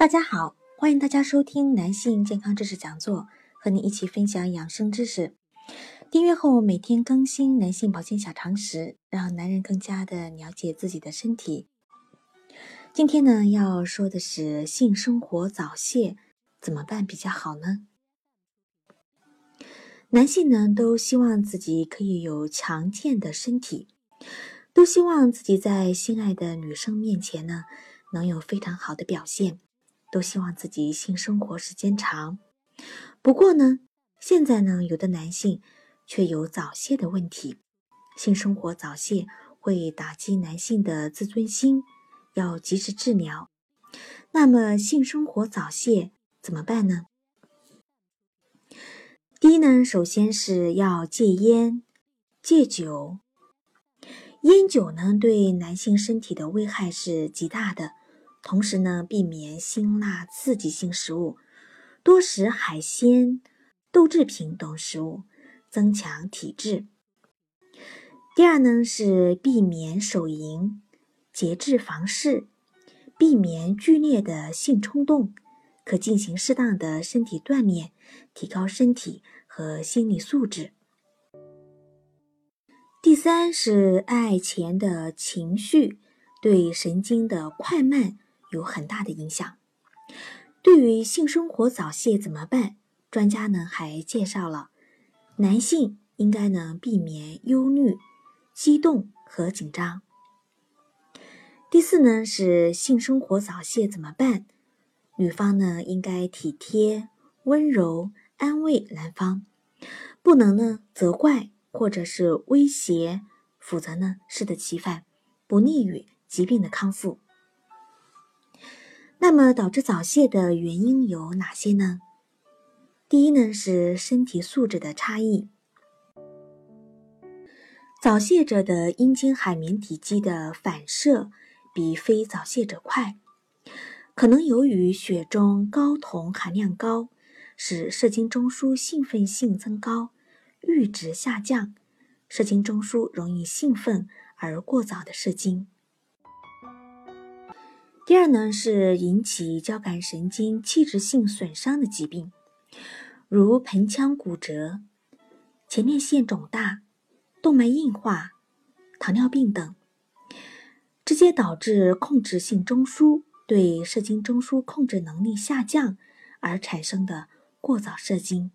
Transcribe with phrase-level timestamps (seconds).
[0.00, 3.28] 大家好，欢迎大家收听男性健康知识讲座，
[3.62, 5.36] 和你一起分享养生知识。
[6.10, 11.68] 订阅后每天更新男性保健小常识，让男人更加的了解自己的身体。
[12.94, 16.16] 今天呢，要说的是性生活早泄
[16.62, 17.86] 怎么办比较好呢？
[20.08, 23.88] 男性呢都希望自己可以有强健的身体，
[24.72, 27.64] 都希望自己在心爱的女生面前呢
[28.14, 29.60] 能有非常好的表现。
[30.10, 32.38] 都希望自己性生活时间长，
[33.22, 33.78] 不过呢，
[34.18, 35.62] 现在呢，有的男性
[36.06, 37.58] 却有早泄的问题，
[38.16, 39.26] 性生活早泄
[39.60, 41.82] 会打击男性的自尊心，
[42.34, 43.50] 要及时治疗。
[44.32, 46.10] 那么，性生活早泄
[46.42, 47.06] 怎么办呢？
[49.38, 51.82] 第一呢，首先是要戒烟、
[52.42, 53.18] 戒酒。
[54.42, 57.92] 烟酒呢，对男性身体的危害是极大的。
[58.42, 61.36] 同时呢，避免辛辣刺激性食物，
[62.02, 63.40] 多食海鲜、
[63.92, 65.24] 豆制品等食物，
[65.70, 66.86] 增强体质。
[68.34, 70.80] 第二呢，是避免手淫，
[71.32, 72.48] 节制房事，
[73.18, 75.34] 避免剧烈的性冲动，
[75.84, 77.92] 可进行适当的身体锻炼，
[78.32, 80.72] 提高身体和心理素质。
[83.02, 85.98] 第三是爱钱的情绪
[86.40, 88.18] 对神经的快慢。
[88.50, 89.56] 有很大的影响。
[90.62, 92.76] 对于性生活早泄怎么办？
[93.10, 94.70] 专家呢还介绍了，
[95.36, 97.96] 男性应该呢避免忧虑、
[98.54, 100.02] 激动和紧张。
[101.70, 104.46] 第四呢是性生活早泄怎么办？
[105.16, 107.08] 女方呢应该体贴、
[107.44, 109.46] 温柔、安慰男方，
[110.22, 113.22] 不能呢责怪或者是威胁，
[113.58, 115.04] 否则呢适得其反，
[115.46, 117.20] 不利于疾病的康复。
[119.22, 122.00] 那么导致早泄的原因有哪些呢？
[123.06, 125.50] 第一呢是身体素质的差异。
[128.00, 131.30] 早泄者的阴茎海绵体积的反射
[131.74, 133.18] 比非早泄者快，
[134.14, 137.10] 可能由于血中睾酮含量高，
[137.58, 140.12] 使射精中枢兴奋性增高，
[140.62, 141.74] 阈值下降，
[142.26, 145.66] 射精中枢容易兴奋而过早的射精。
[148.10, 152.32] 第二呢，是引起交感神经器质性损伤的疾病，
[153.28, 154.80] 如盆腔骨折、
[155.68, 156.80] 前列腺肿大、
[157.40, 158.32] 动脉硬化、
[158.98, 159.76] 糖尿病等，
[161.04, 165.96] 直接导致控制性中枢对射精中枢控制能力下降
[166.40, 167.28] 而产生的
[167.60, 168.50] 过早射精。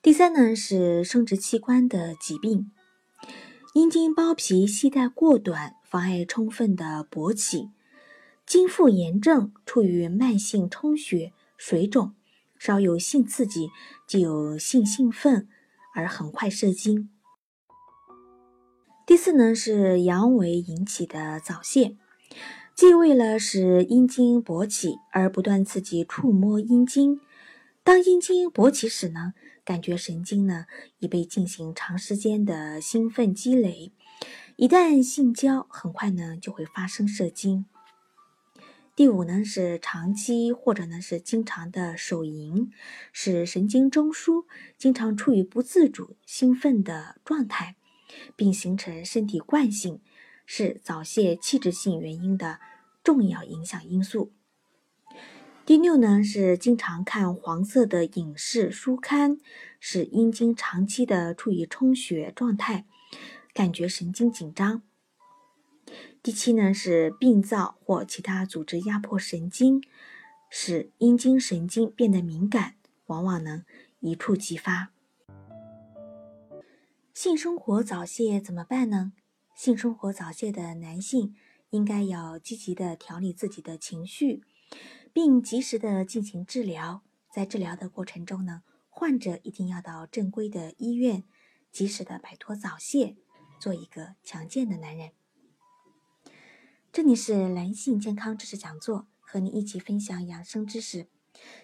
[0.00, 2.70] 第三呢，是生殖器官的疾病，
[3.74, 5.74] 阴茎包皮系带过短。
[5.88, 7.70] 妨碍充分的勃起，
[8.44, 12.14] 经腹炎症处于慢性充血、水肿，
[12.58, 13.70] 稍有性刺激
[14.06, 15.48] 就有性兴奋
[15.94, 17.08] 而很快射精。
[19.06, 21.96] 第四呢是阳痿引起的早泄，
[22.74, 27.18] 即为了使阴茎勃起而不断刺激触摸阴茎，
[27.82, 29.32] 当阴茎勃起时呢，
[29.64, 30.66] 感觉神经呢
[30.98, 33.92] 已被进行长时间的兴奋积累。
[34.58, 37.66] 一旦性交，很快呢就会发生射精。
[38.96, 42.68] 第五呢是长期或者呢是经常的手淫，
[43.12, 47.76] 使神经中枢经常处于不自主兴奋的状态，
[48.34, 50.00] 并形成身体惯性，
[50.44, 52.58] 是早泄器质性原因的
[53.04, 54.32] 重要影响因素。
[55.64, 59.38] 第六呢是经常看黄色的影视书刊，
[59.78, 62.86] 使阴茎长期的处于充血状态。
[63.58, 64.84] 感觉神经紧张。
[66.22, 69.82] 第七呢是病灶或其他组织压迫神经，
[70.48, 72.76] 使阴茎神经变得敏感，
[73.06, 73.64] 往往能
[73.98, 74.90] 一触即发。
[77.12, 79.12] 性生活早泄怎么办呢？
[79.56, 81.34] 性生活早泄的男性
[81.70, 84.44] 应该要积极的调理自己的情绪，
[85.12, 87.02] 并及时的进行治疗。
[87.34, 91.24] 在治疗的过程中呢，患者一定要到正规的医院，
[91.72, 93.16] 及时的摆脱早泄。
[93.58, 95.10] 做一个强健的男人。
[96.92, 101.06] 这里是男性健康知识讲座，和你一起分享养生知识。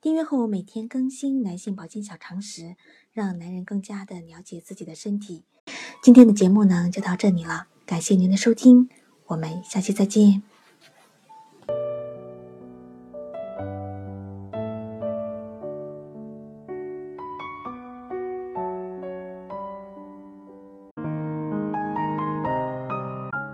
[0.00, 2.76] 订阅后每天更新男性保健小常识，
[3.12, 5.44] 让男人更加的了解自己的身体。
[6.02, 8.88] 今天的节目呢就到这里了，感谢您的收听，
[9.26, 10.42] 我们下期再见。